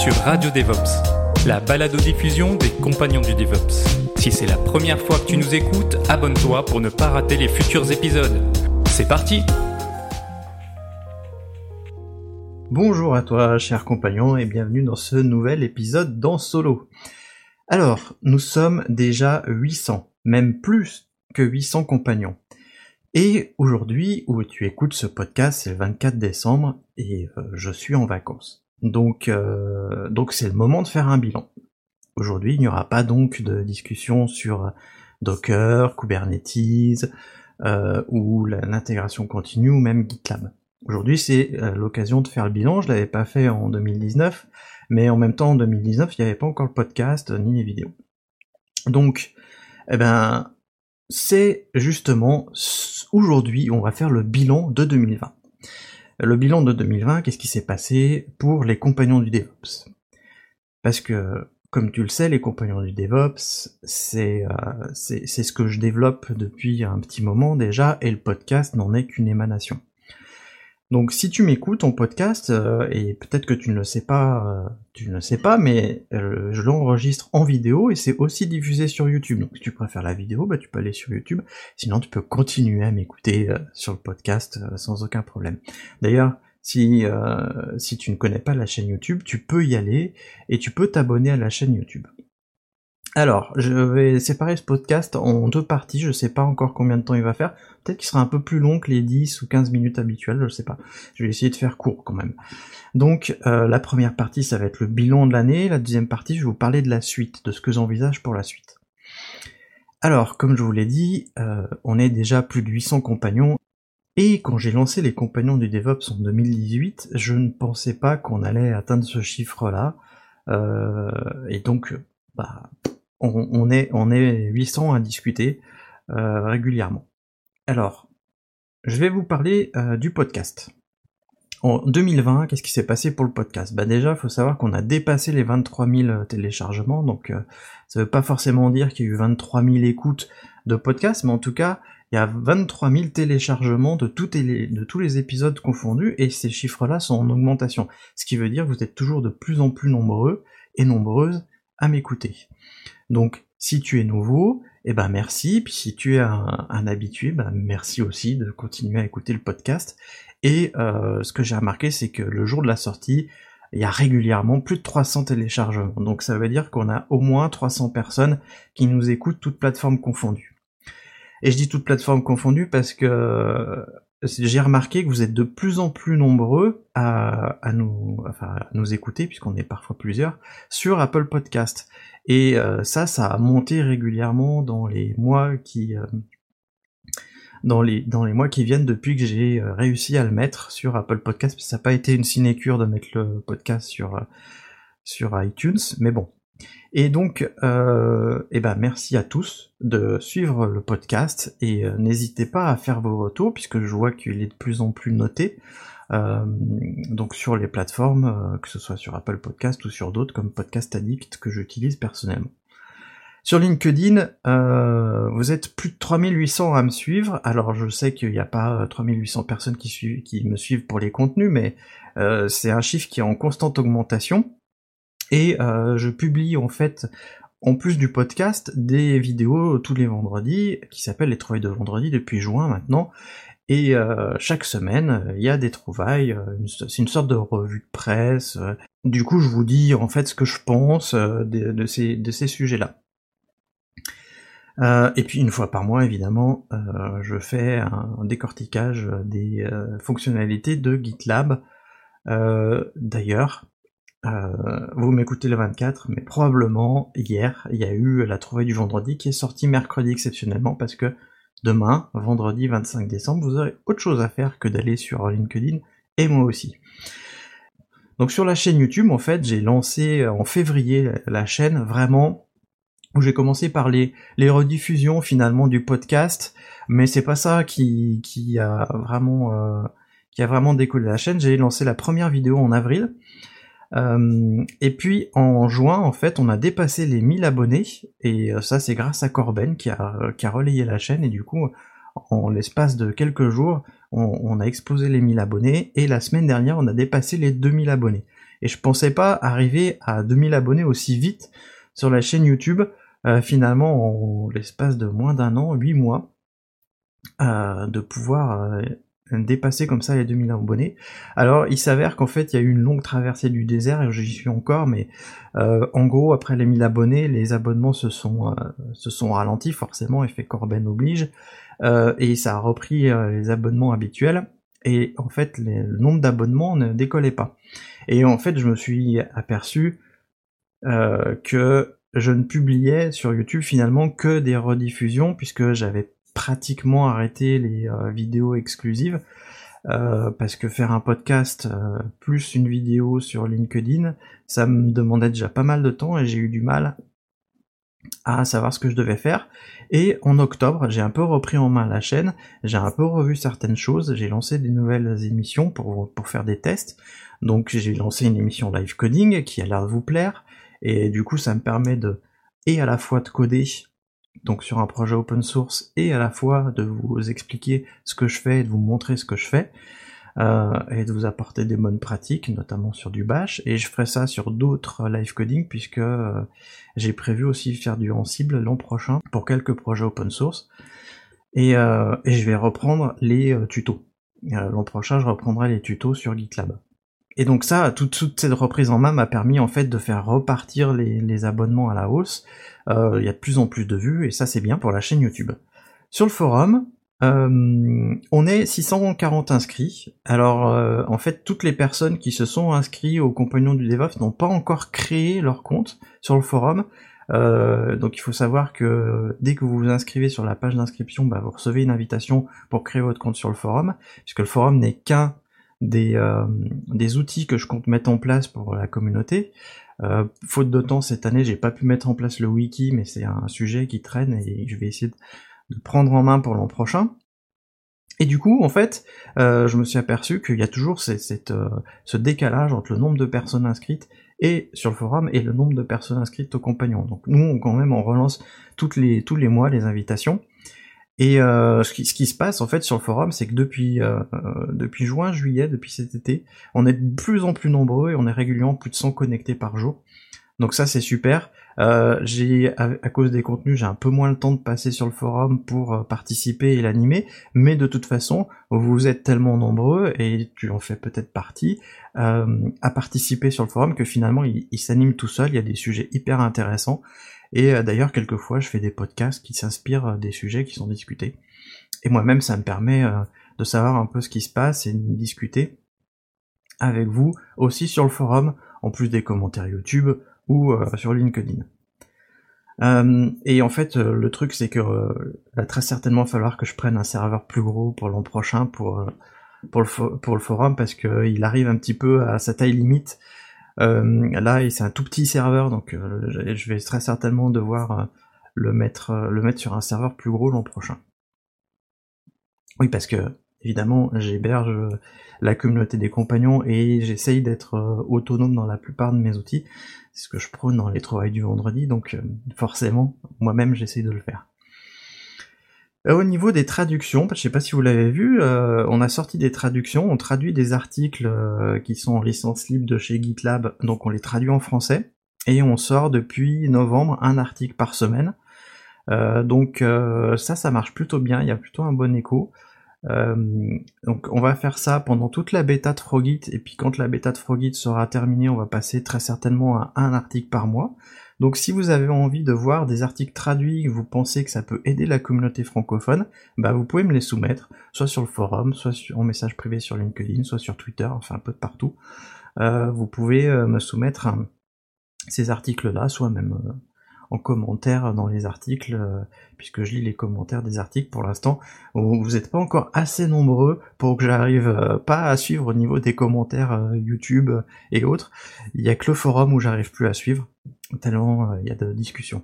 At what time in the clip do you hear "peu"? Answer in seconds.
98.26-98.40, 351.10-351.22, 352.90-353.04, 453.94-454.08, 474.06-474.20, 491.94-492.26, 551.38-551.52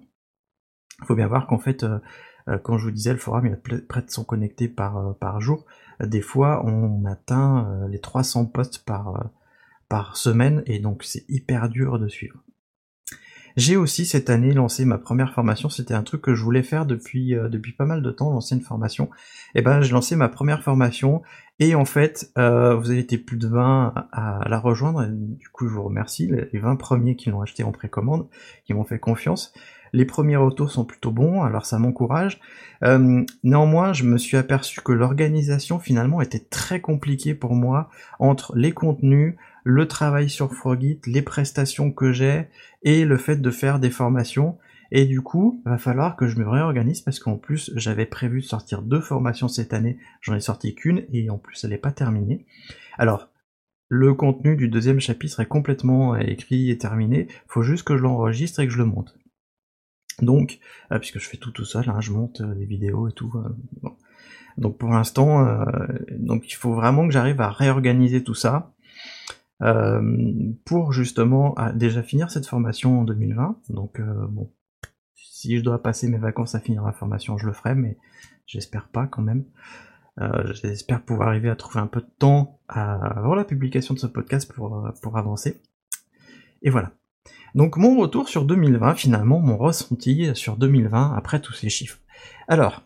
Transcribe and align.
Il 1.00 1.06
faut 1.06 1.16
bien 1.16 1.26
voir 1.26 1.46
qu'en 1.46 1.58
fait, 1.58 1.84
quand 2.62 2.78
je 2.78 2.84
vous 2.84 2.90
disais 2.90 3.12
le 3.12 3.18
forum, 3.18 3.46
il 3.46 3.50
y 3.50 3.54
a 3.54 3.80
près 3.86 4.00
de 4.00 4.10
100 4.10 4.24
connectés 4.24 4.68
par, 4.68 5.14
par 5.18 5.42
jour. 5.42 5.66
Des 6.00 6.22
fois, 6.22 6.64
on 6.64 7.04
atteint 7.04 7.86
les 7.90 7.98
300 7.98 8.46
posts 8.46 8.82
par, 8.86 9.30
par 9.90 10.16
semaine, 10.16 10.62
et 10.64 10.78
donc 10.78 11.04
c'est 11.04 11.26
hyper 11.28 11.68
dur 11.68 11.98
de 11.98 12.08
suivre. 12.08 12.45
J'ai 13.56 13.76
aussi 13.76 14.04
cette 14.04 14.28
année 14.28 14.52
lancé 14.52 14.84
ma 14.84 14.98
première 14.98 15.32
formation, 15.32 15.70
c'était 15.70 15.94
un 15.94 16.02
truc 16.02 16.20
que 16.20 16.34
je 16.34 16.42
voulais 16.42 16.62
faire 16.62 16.84
depuis 16.84 17.34
euh, 17.34 17.48
depuis 17.48 17.72
pas 17.72 17.86
mal 17.86 18.02
de 18.02 18.10
temps, 18.10 18.30
lancer 18.30 18.54
une 18.54 18.60
formation. 18.60 19.06
Et 19.54 19.60
eh 19.60 19.62
ben 19.62 19.80
j'ai 19.80 19.92
lancé 19.92 20.14
ma 20.14 20.28
première 20.28 20.62
formation 20.62 21.22
et 21.58 21.74
en 21.74 21.86
fait 21.86 22.30
euh, 22.36 22.74
vous 22.74 22.90
avez 22.90 23.00
été 23.00 23.16
plus 23.16 23.38
de 23.38 23.48
20 23.48 23.94
à, 24.12 24.40
la 24.46 24.58
rejoindre. 24.58 25.06
du 25.08 25.48
coup 25.48 25.68
je 25.68 25.74
vous 25.74 25.84
remercie 25.84 26.30
les 26.52 26.58
20 26.58 26.76
premiers 26.76 27.16
qui 27.16 27.30
l'ont 27.30 27.40
acheté 27.40 27.62
en 27.64 27.72
précommande, 27.72 28.28
qui 28.66 28.74
m'ont 28.74 28.84
fait 28.84 28.98
confiance. 28.98 29.54
Les 29.92 30.04
premiers 30.04 30.36
retours 30.36 30.70
sont 30.70 30.84
plutôt 30.84 31.10
bons, 31.10 31.42
alors 31.42 31.64
ça 31.64 31.78
m'encourage. 31.78 32.38
Euh, 32.84 33.24
néanmoins, 33.42 33.94
je 33.94 34.04
me 34.04 34.18
suis 34.18 34.36
aperçu 34.36 34.82
que 34.82 34.92
l'organisation 34.92 35.78
finalement 35.78 36.20
était 36.20 36.44
très 36.50 36.80
compliquée 36.80 37.34
pour 37.34 37.54
moi 37.54 37.88
entre 38.18 38.54
les 38.56 38.72
contenus, 38.72 39.36
le 39.68 39.88
travail 39.88 40.30
sur 40.30 40.54
Frogit, 40.54 41.00
les 41.06 41.22
prestations 41.22 41.90
que 41.90 42.12
j'ai 42.12 42.46
et 42.84 43.04
le 43.04 43.16
fait 43.16 43.34
de 43.34 43.50
faire 43.50 43.80
des 43.80 43.90
formations. 43.90 44.58
Et 44.92 45.06
du 45.06 45.22
coup, 45.22 45.60
va 45.64 45.76
falloir 45.76 46.14
que 46.14 46.28
je 46.28 46.38
me 46.38 46.48
réorganise 46.48 47.00
parce 47.00 47.18
qu'en 47.18 47.36
plus, 47.36 47.72
j'avais 47.74 48.06
prévu 48.06 48.42
de 48.42 48.46
sortir 48.46 48.82
deux 48.82 49.00
formations 49.00 49.48
cette 49.48 49.74
année. 49.74 49.98
J'en 50.20 50.36
ai 50.36 50.40
sorti 50.40 50.76
qu'une 50.76 51.04
et 51.12 51.28
en 51.30 51.38
plus, 51.38 51.64
elle 51.64 51.70
n'est 51.70 51.78
pas 51.78 51.90
terminée. 51.90 52.46
Alors, 52.96 53.28
le 53.88 54.14
contenu 54.14 54.54
du 54.54 54.68
deuxième 54.68 55.00
chapitre 55.00 55.40
est 55.40 55.46
complètement 55.46 56.14
écrit 56.14 56.70
et 56.70 56.78
terminé. 56.78 57.26
Faut 57.48 57.62
juste 57.62 57.82
que 57.82 57.96
je 57.96 58.02
l'enregistre 58.04 58.60
et 58.60 58.68
que 58.68 58.72
je 58.72 58.78
le 58.78 58.84
monte. 58.84 59.18
Donc, 60.22 60.60
euh, 60.92 61.00
puisque 61.00 61.18
je 61.18 61.28
fais 61.28 61.38
tout 61.38 61.50
tout 61.50 61.64
seul, 61.64 61.90
hein, 61.90 62.00
je 62.00 62.12
monte 62.12 62.40
euh, 62.40 62.54
des 62.54 62.66
vidéos 62.66 63.08
et 63.08 63.12
tout. 63.12 63.32
Euh, 63.34 63.88
donc 64.58 64.78
pour 64.78 64.90
l'instant, 64.90 65.44
il 66.08 66.54
faut 66.54 66.72
vraiment 66.72 67.06
que 67.06 67.12
j'arrive 67.12 67.40
à 67.42 67.50
réorganiser 67.50 68.22
tout 68.22 68.34
ça. 68.34 68.72
Euh, 69.62 70.52
pour 70.66 70.92
justement 70.92 71.54
déjà 71.74 72.02
finir 72.02 72.30
cette 72.30 72.46
formation 72.46 73.00
en 73.00 73.04
2020. 73.04 73.60
Donc 73.70 74.00
euh, 74.00 74.26
bon, 74.28 74.52
si 75.14 75.56
je 75.58 75.62
dois 75.62 75.82
passer 75.82 76.08
mes 76.08 76.18
vacances 76.18 76.54
à 76.54 76.60
finir 76.60 76.84
la 76.84 76.92
formation, 76.92 77.38
je 77.38 77.46
le 77.46 77.52
ferai, 77.52 77.74
mais 77.74 77.96
j'espère 78.46 78.88
pas 78.88 79.06
quand 79.06 79.22
même. 79.22 79.44
Euh, 80.20 80.52
j'espère 80.54 81.02
pouvoir 81.02 81.28
arriver 81.28 81.48
à 81.48 81.56
trouver 81.56 81.80
un 81.80 81.86
peu 81.86 82.00
de 82.00 82.10
temps 82.18 82.60
avant 82.68 83.34
la 83.34 83.44
publication 83.44 83.94
de 83.94 83.98
ce 83.98 84.06
podcast 84.06 84.52
pour, 84.52 84.90
pour 85.02 85.16
avancer. 85.16 85.60
Et 86.62 86.70
voilà. 86.70 86.92
Donc 87.54 87.76
mon 87.76 87.98
retour 87.98 88.28
sur 88.28 88.44
2020, 88.44 88.94
finalement, 88.94 89.40
mon 89.40 89.56
ressenti 89.56 90.34
sur 90.34 90.56
2020 90.56 91.14
après 91.14 91.40
tous 91.40 91.54
ces 91.54 91.70
chiffres. 91.70 91.98
Alors, 92.48 92.84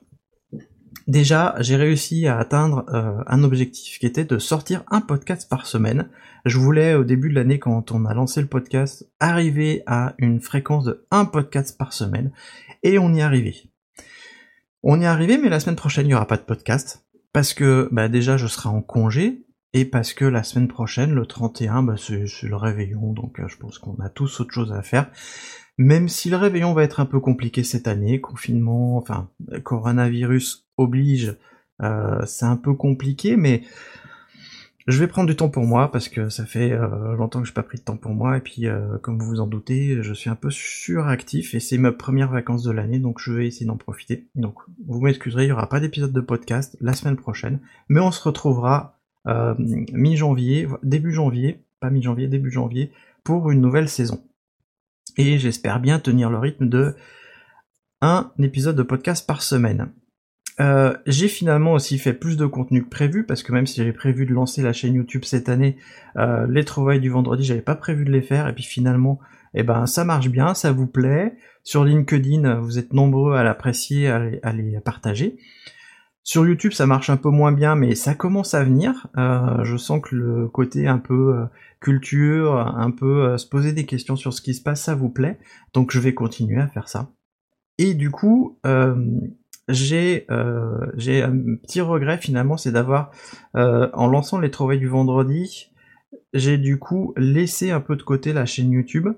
Déjà, 1.06 1.54
j'ai 1.60 1.76
réussi 1.76 2.26
à 2.26 2.38
atteindre 2.38 2.84
euh, 2.92 3.22
un 3.26 3.42
objectif 3.42 3.98
qui 3.98 4.06
était 4.06 4.24
de 4.24 4.38
sortir 4.38 4.84
un 4.90 5.00
podcast 5.00 5.48
par 5.48 5.66
semaine. 5.66 6.08
Je 6.44 6.58
voulais 6.58 6.94
au 6.94 7.04
début 7.04 7.30
de 7.30 7.34
l'année, 7.34 7.58
quand 7.58 7.92
on 7.92 8.04
a 8.04 8.14
lancé 8.14 8.40
le 8.40 8.46
podcast, 8.46 9.08
arriver 9.20 9.82
à 9.86 10.14
une 10.18 10.40
fréquence 10.40 10.84
de 10.84 11.06
un 11.10 11.24
podcast 11.24 11.76
par 11.78 11.92
semaine, 11.92 12.32
et 12.82 12.98
on 12.98 13.12
y 13.12 13.20
est 13.20 13.22
arrivé. 13.22 13.70
On 14.82 15.00
y 15.00 15.04
est 15.04 15.06
arrivé, 15.06 15.38
mais 15.38 15.48
la 15.48 15.60
semaine 15.60 15.76
prochaine, 15.76 16.06
il 16.06 16.08
n'y 16.08 16.14
aura 16.14 16.26
pas 16.26 16.36
de 16.36 16.42
podcast, 16.42 17.04
parce 17.32 17.54
que 17.54 17.88
bah, 17.92 18.08
déjà, 18.08 18.36
je 18.36 18.46
serai 18.46 18.68
en 18.68 18.82
congé, 18.82 19.46
et 19.72 19.84
parce 19.84 20.12
que 20.12 20.24
la 20.24 20.42
semaine 20.42 20.68
prochaine, 20.68 21.12
le 21.12 21.26
31, 21.26 21.82
bah, 21.82 21.94
c'est 21.96 22.24
le 22.42 22.56
réveillon, 22.56 23.12
donc 23.12 23.38
euh, 23.38 23.46
je 23.46 23.56
pense 23.56 23.78
qu'on 23.78 23.98
a 24.00 24.08
tous 24.08 24.40
autre 24.40 24.52
chose 24.52 24.72
à 24.72 24.82
faire. 24.82 25.10
Même 25.80 26.10
si 26.10 26.28
le 26.28 26.36
réveillon 26.36 26.74
va 26.74 26.82
être 26.82 27.00
un 27.00 27.06
peu 27.06 27.20
compliqué 27.20 27.64
cette 27.64 27.88
année, 27.88 28.20
confinement, 28.20 28.98
enfin, 28.98 29.30
coronavirus 29.64 30.68
oblige, 30.76 31.38
euh, 31.82 32.20
c'est 32.26 32.44
un 32.44 32.58
peu 32.58 32.74
compliqué, 32.74 33.38
mais 33.38 33.62
je 34.86 34.98
vais 34.98 35.06
prendre 35.06 35.26
du 35.26 35.36
temps 35.36 35.48
pour 35.48 35.64
moi 35.64 35.90
parce 35.90 36.10
que 36.10 36.28
ça 36.28 36.44
fait 36.44 36.70
euh, 36.70 37.16
longtemps 37.16 37.40
que 37.40 37.46
j'ai 37.46 37.54
pas 37.54 37.62
pris 37.62 37.78
de 37.78 37.82
temps 37.82 37.96
pour 37.96 38.12
moi 38.12 38.36
et 38.36 38.40
puis 38.42 38.66
euh, 38.66 38.98
comme 38.98 39.18
vous 39.18 39.24
vous 39.24 39.40
en 39.40 39.46
doutez, 39.46 40.02
je 40.02 40.12
suis 40.12 40.28
un 40.28 40.34
peu 40.34 40.50
suractif 40.50 41.54
et 41.54 41.60
c'est 41.60 41.78
ma 41.78 41.92
première 41.92 42.30
vacances 42.30 42.62
de 42.62 42.72
l'année 42.72 42.98
donc 42.98 43.18
je 43.18 43.32
vais 43.32 43.46
essayer 43.46 43.64
d'en 43.64 43.78
profiter. 43.78 44.26
Donc 44.34 44.58
vous 44.86 45.00
m'excuserez, 45.00 45.44
il 45.46 45.48
y 45.48 45.52
aura 45.52 45.70
pas 45.70 45.80
d'épisode 45.80 46.12
de 46.12 46.20
podcast 46.20 46.76
la 46.82 46.92
semaine 46.92 47.16
prochaine, 47.16 47.58
mais 47.88 48.00
on 48.00 48.12
se 48.12 48.22
retrouvera 48.22 48.98
mi-janvier, 49.56 50.68
début 50.82 51.14
janvier, 51.14 51.64
pas 51.80 51.88
mi-janvier, 51.88 52.28
début 52.28 52.50
janvier 52.50 52.92
pour 53.24 53.50
une 53.50 53.62
nouvelle 53.62 53.88
saison 53.88 54.22
et 55.16 55.38
j'espère 55.38 55.80
bien 55.80 55.98
tenir 55.98 56.30
le 56.30 56.38
rythme 56.38 56.68
de 56.68 56.94
un 58.00 58.32
épisode 58.38 58.76
de 58.76 58.82
podcast 58.82 59.26
par 59.26 59.42
semaine. 59.42 59.92
Euh, 60.58 60.94
j'ai 61.06 61.28
finalement 61.28 61.72
aussi 61.72 61.98
fait 61.98 62.12
plus 62.12 62.36
de 62.36 62.44
contenu 62.46 62.84
que 62.84 62.88
prévu 62.88 63.24
parce 63.24 63.42
que 63.42 63.52
même 63.52 63.66
si 63.66 63.76
j'avais 63.76 63.92
prévu 63.92 64.26
de 64.26 64.32
lancer 64.32 64.62
la 64.62 64.72
chaîne 64.72 64.94
YouTube 64.94 65.24
cette 65.24 65.48
année, 65.48 65.76
euh, 66.16 66.46
les 66.48 66.64
trouvailles 66.64 67.00
du 67.00 67.08
vendredi, 67.08 67.44
j'avais 67.44 67.62
pas 67.62 67.74
prévu 67.74 68.04
de 68.04 68.10
les 68.10 68.20
faire 68.20 68.46
et 68.48 68.54
puis 68.54 68.64
finalement, 68.64 69.20
eh 69.54 69.62
ben 69.62 69.86
ça 69.86 70.04
marche 70.04 70.28
bien, 70.28 70.54
ça 70.54 70.72
vous 70.72 70.86
plaît. 70.86 71.34
Sur 71.62 71.84
LinkedIn, 71.84 72.60
vous 72.60 72.78
êtes 72.78 72.92
nombreux 72.92 73.36
à 73.36 73.42
l'apprécier, 73.42 74.08
à 74.08 74.52
les 74.52 74.80
partager. 74.84 75.38
Sur 76.30 76.46
YouTube, 76.46 76.70
ça 76.70 76.86
marche 76.86 77.10
un 77.10 77.16
peu 77.16 77.28
moins 77.28 77.50
bien, 77.50 77.74
mais 77.74 77.96
ça 77.96 78.14
commence 78.14 78.54
à 78.54 78.62
venir. 78.62 79.08
Euh, 79.18 79.64
je 79.64 79.76
sens 79.76 80.00
que 80.00 80.14
le 80.14 80.46
côté 80.46 80.86
un 80.86 80.98
peu 80.98 81.34
euh, 81.34 81.46
culture, 81.80 82.56
un 82.56 82.92
peu 82.92 83.24
euh, 83.24 83.36
se 83.36 83.48
poser 83.48 83.72
des 83.72 83.84
questions 83.84 84.14
sur 84.14 84.32
ce 84.32 84.40
qui 84.40 84.54
se 84.54 84.62
passe, 84.62 84.80
ça 84.80 84.94
vous 84.94 85.08
plaît. 85.08 85.40
Donc 85.74 85.90
je 85.90 85.98
vais 85.98 86.14
continuer 86.14 86.60
à 86.60 86.68
faire 86.68 86.88
ça. 86.88 87.10
Et 87.78 87.94
du 87.94 88.12
coup, 88.12 88.60
j'ai 89.68 90.28
j'ai 90.94 91.22
un 91.24 91.56
petit 91.64 91.80
regret 91.80 92.18
finalement, 92.18 92.56
c'est 92.56 92.70
d'avoir, 92.70 93.10
en 93.54 94.06
lançant 94.06 94.38
les 94.38 94.52
trouvailles 94.52 94.78
du 94.78 94.86
vendredi, 94.86 95.72
j'ai 96.32 96.58
du 96.58 96.78
coup 96.78 97.12
laissé 97.16 97.72
un 97.72 97.80
peu 97.80 97.96
de 97.96 98.04
côté 98.04 98.32
la 98.32 98.46
chaîne 98.46 98.70
YouTube 98.70 99.08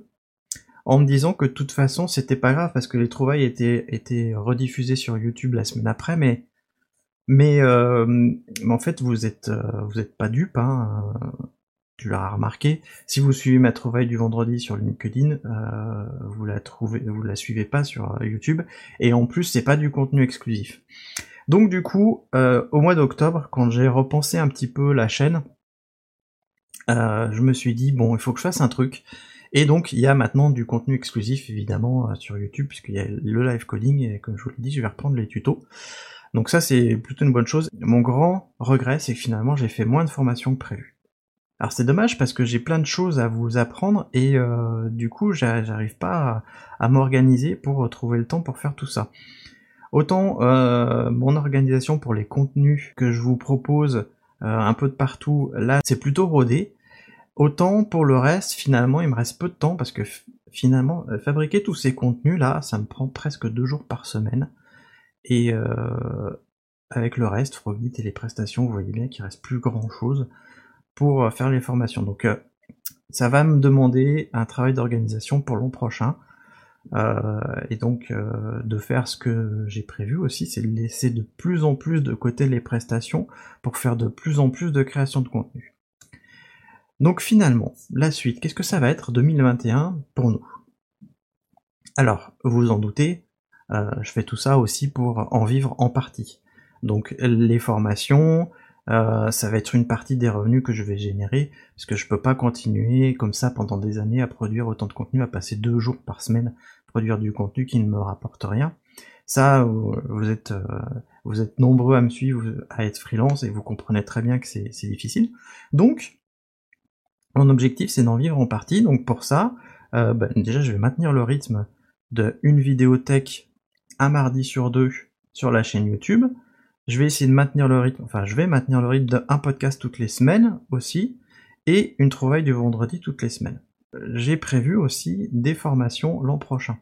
en 0.87 0.99
me 0.99 1.05
disant 1.05 1.35
que 1.35 1.45
de 1.45 1.51
toute 1.51 1.73
façon 1.73 2.09
c'était 2.09 2.37
pas 2.37 2.55
grave 2.55 2.71
parce 2.73 2.87
que 2.87 2.97
les 2.97 3.11
trouvailles 3.11 3.45
étaient, 3.45 3.85
étaient 3.89 4.33
rediffusées 4.35 4.97
sur 4.97 5.19
YouTube 5.19 5.53
la 5.53 5.65
semaine 5.65 5.89
après, 5.89 6.17
mais 6.17 6.47
mais, 7.29 7.61
euh, 7.61 8.33
en 8.69 8.79
fait, 8.79 9.01
vous 9.01 9.27
êtes, 9.27 9.49
euh, 9.49 9.83
vous 9.83 9.99
êtes 10.01 10.17
pas 10.17 10.29
dupe, 10.29 10.57
hein, 10.59 11.15
euh, 11.23 11.47
tu 11.97 12.09
l'as 12.09 12.31
remarqué. 12.31 12.83
Si 13.07 13.21
vous 13.21 13.33
suivez 13.33 13.59
ma 13.59 13.73
trouvaille 13.73 14.07
du 14.09 14.17
vendredi 14.17 14.59
sur 14.59 14.77
LinkedIn, 14.77 15.39
euh, 15.45 16.07
vous 16.29 16.45
la 16.45 16.59
trouvez, 16.61 16.99
vous 17.01 17.23
la 17.23 17.37
suivez 17.37 17.65
pas 17.65 17.85
sur 17.85 18.19
YouTube. 18.23 18.63
Et 18.99 19.13
en 19.13 19.27
plus, 19.27 19.45
c'est 19.45 19.63
pas 19.63 19.77
du 19.77 19.91
contenu 19.91 20.23
exclusif. 20.23 20.83
Donc 21.49 21.71
du 21.71 21.83
coup, 21.83 22.29
au 22.33 22.81
mois 22.81 22.95
d'octobre, 22.95 23.49
quand 23.51 23.69
j'ai 23.71 23.89
repensé 23.89 24.39
un 24.39 24.49
petit 24.49 24.69
peu 24.69 24.93
la 24.93 25.09
chaîne, 25.09 25.43
je 26.89 27.41
me 27.41 27.53
suis 27.53 27.75
dit 27.75 27.93
bon, 27.93 28.17
il 28.17 28.21
faut 28.21 28.33
que 28.33 28.39
je 28.39 28.45
fasse 28.45 28.61
un 28.61 28.69
truc. 28.69 29.05
Et 29.53 29.65
donc 29.67 29.93
il 29.93 29.99
y 29.99 30.07
a 30.07 30.15
maintenant 30.15 30.51
du 30.51 30.67
contenu 30.67 30.95
exclusif 30.95 31.51
évidemment 31.51 32.15
sur 32.15 32.39
YouTube 32.39 32.69
puisqu'il 32.69 32.95
y 32.95 33.01
a 33.01 33.07
le 33.07 33.45
live 33.45 33.67
coding 33.67 34.01
et 34.01 34.21
comme 34.21 34.39
je 34.39 34.45
vous 34.45 34.51
l'ai 34.51 34.57
dit, 34.59 34.71
je 34.71 34.81
vais 34.81 34.87
reprendre 34.87 35.17
les 35.17 35.27
tutos. 35.27 35.65
Donc 36.35 36.49
ça 36.49 36.61
c'est 36.61 36.97
plutôt 36.97 37.25
une 37.25 37.33
bonne 37.33 37.47
chose. 37.47 37.69
Mon 37.81 38.01
grand 38.01 38.55
regret 38.59 38.99
c'est 38.99 39.15
que 39.15 39.21
finalement 39.21 39.57
j'ai 39.57 39.69
fait 39.69 39.85
moins 39.85 40.05
de 40.05 40.11
formations 40.11 40.55
que 40.55 40.59
prévu. 40.59 40.97
Alors 41.59 41.73
c'est 41.73 41.85
dommage 41.85 42.19
parce 42.19 42.33
que 42.33 42.45
j'ai 42.45 42.59
plein 42.59 42.79
de 42.79 42.87
choses 42.87 43.21
à 43.21 43.29
vous 43.29 43.57
apprendre 43.57 44.09
et 44.13 44.37
euh, 44.37 44.89
du 44.89 45.09
coup 45.09 45.33
j'arrive 45.33 45.97
pas 45.97 46.43
à, 46.81 46.89
m'organiser 46.89 47.55
pour 47.55 47.89
trouver 47.89 48.19
le 48.19 48.27
temps 48.27 48.41
pour 48.41 48.59
faire 48.59 48.75
tout 48.75 48.87
ça. 48.87 49.11
Autant 49.93 50.41
euh, 50.41 51.11
mon 51.11 51.37
organisation 51.37 51.99
pour 51.99 52.15
les 52.15 52.25
contenus 52.25 52.93
que 52.97 53.13
je 53.13 53.21
vous 53.21 53.37
propose 53.37 54.09
euh, 54.43 54.59
un 54.59 54.75
peu 54.75 54.89
de 54.89 54.95
partout, 54.95 55.53
là 55.55 55.81
c'est 55.85 56.01
plutôt 56.01 56.27
rodé. 56.27 56.75
Autant 57.37 57.85
pour 57.85 58.05
le 58.05 58.19
reste, 58.19 58.53
finalement, 58.53 59.01
il 59.01 59.09
me 59.09 59.15
reste 59.15 59.41
peu 59.41 59.49
de 59.49 59.55
temps 59.55 59.77
parce 59.77 59.93
que 59.93 60.03
finalement, 60.51 61.07
fabriquer 61.25 61.63
tous 61.63 61.75
ces 61.75 61.95
contenus 61.95 62.39
là, 62.39 62.61
ça 62.61 62.77
me 62.77 62.85
prend 62.85 63.07
presque 63.07 63.49
deux 63.49 63.65
jours 63.65 63.85
par 63.85 64.05
semaine. 64.05 64.51
Et 65.25 65.53
euh, 65.53 66.31
avec 66.91 67.17
le 67.17 67.27
reste, 67.27 67.55
Frogit 67.55 67.93
et 67.97 68.03
les 68.03 68.13
prestations, 68.13 68.67
vous 68.67 68.73
voyez 68.73 68.93
bien 68.93 69.09
qu'il 69.09 69.25
reste 69.25 69.43
plus 69.43 69.61
grand 69.61 69.89
chose 69.89 70.29
pour 70.95 71.25
euh, 71.25 71.31
faire 71.31 71.51
les 71.51 71.61
formations. 71.61 72.03
Donc 72.03 72.25
euh, 72.25 72.37
ça 73.11 73.29
va 73.29 73.45
me 73.45 73.61
demander 73.61 74.31
un 74.33 74.47
travail 74.47 74.75
d'organisation 74.75 75.41
pour 75.41 75.57
l'an 75.57 75.71
prochain. 75.71 76.17
Euh, 76.95 77.41
et 77.71 77.77
donc 77.77 78.11
euh, 78.11 78.61
de 78.65 78.77
faire 78.77 79.07
ce 79.07 79.17
que 79.17 79.65
j'ai 79.69 79.83
prévu 79.83 80.17
aussi, 80.17 80.47
c'est 80.47 80.63
de 80.63 80.67
laisser 80.67 81.11
de 81.11 81.23
plus 81.23 81.63
en 81.63 81.77
plus 81.77 82.03
de 82.03 82.13
côté 82.13 82.49
les 82.49 82.61
prestations 82.61 83.29
pour 83.63 83.77
faire 83.77 83.97
de 83.97 84.09
plus 84.09 84.41
en 84.41 84.51
plus 84.51 84.73
de 84.73 84.83
création 84.83 85.21
de 85.21 85.29
contenu. 85.29 85.77
Donc 86.99 87.21
finalement, 87.21 87.75
la 87.93 88.11
suite, 88.11 88.41
qu'est-ce 88.41 88.55
que 88.55 88.63
ça 88.63 88.81
va 88.81 88.91
être 88.91 89.13
2021 89.13 90.01
pour 90.15 90.31
nous? 90.31 90.47
Alors, 91.97 92.33
vous 92.43 92.71
en 92.71 92.79
doutez, 92.79 93.27
je 94.01 94.11
fais 94.11 94.23
tout 94.23 94.37
ça 94.37 94.59
aussi 94.59 94.91
pour 94.91 95.29
en 95.33 95.45
vivre 95.45 95.75
en 95.79 95.89
partie. 95.89 96.41
Donc 96.83 97.15
les 97.19 97.59
formations, 97.59 98.51
euh, 98.91 99.31
ça 99.31 99.51
va 99.51 99.59
être 99.59 99.75
une 99.75 99.87
partie 99.87 100.17
des 100.17 100.29
revenus 100.29 100.63
que 100.63 100.73
je 100.73 100.83
vais 100.83 100.99
générer, 100.99 101.53
parce 101.77 101.87
que 101.87 101.95
je 101.95 102.09
peux 102.09 102.21
pas 102.21 102.35
continuer 102.35 103.15
comme 103.15 103.33
ça 103.33 103.51
pendant 103.51 103.79
des 103.79 103.99
années 103.99 104.23
à 104.23 104.27
produire 104.27 104.67
autant 104.67 104.87
de 104.87 104.93
contenu, 104.93 105.23
à 105.23 105.27
passer 105.27 105.57
deux 105.57 105.79
jours 105.79 105.97
par 106.05 106.21
semaine 106.21 106.55
à 106.89 106.91
produire 106.91 107.19
du 107.19 107.33
contenu 107.33 107.67
qui 107.67 107.79
ne 107.79 107.89
me 107.89 107.99
rapporte 107.99 108.45
rien. 108.45 108.75
Ça, 109.25 109.65
vous 109.65 110.29
êtes, 110.29 110.51
euh, 110.51 111.43
êtes 111.43 111.59
nombreux 111.59 111.97
à 111.97 112.01
me 112.01 112.11
suivre, 112.11 112.67
à 112.69 112.85
être 112.85 112.99
freelance, 112.99 113.45
et 113.45 113.51
vous 113.51 113.63
comprenez 113.63 114.05
très 114.05 114.21
bien 114.21 114.39
que 114.39 114.47
c'est 114.49 114.89
difficile. 114.89 115.31
Donc, 115.73 116.19
mon 117.35 117.49
objectif, 117.49 117.91
c'est 117.91 118.03
d'en 118.03 118.17
vivre 118.17 118.39
en 118.39 118.47
partie. 118.47 118.83
Donc 118.83 119.07
pour 119.07 119.25
ça, 119.25 119.55
euh, 119.95 120.13
bah, 120.13 120.29
déjà, 120.35 120.61
je 120.61 120.73
vais 120.73 120.79
maintenir 120.79 121.13
le 121.13 121.23
rythme 121.23 121.67
de 122.11 122.39
une 122.43 122.61
vidéo 122.61 122.99
tech 122.99 123.49
mardi 124.09 124.45
sur 124.45 124.71
deux 124.71 124.91
sur 125.33 125.51
la 125.51 125.63
chaîne 125.63 125.87
YouTube. 125.87 126.25
Je 126.89 126.99
vais 126.99 127.07
essayer 127.07 127.29
de 127.29 127.35
maintenir 127.35 127.69
le 127.69 127.79
rythme, 127.79 128.03
enfin, 128.05 128.25
je 128.25 128.35
vais 128.35 128.47
maintenir 128.47 128.81
le 128.81 128.89
rythme 128.89 129.07
d'un 129.07 129.39
podcast 129.39 129.81
toutes 129.81 129.99
les 129.99 130.09
semaines 130.09 130.59
aussi, 130.71 131.19
et 131.67 131.95
une 131.99 132.09
trouvaille 132.09 132.43
du 132.43 132.53
vendredi 132.53 133.01
toutes 133.01 133.23
les 133.23 133.29
semaines. 133.29 133.61
J'ai 134.15 134.37
prévu 134.37 134.77
aussi 134.77 135.29
des 135.33 135.55
formations 135.55 136.23
l'an 136.23 136.39
prochain. 136.39 136.79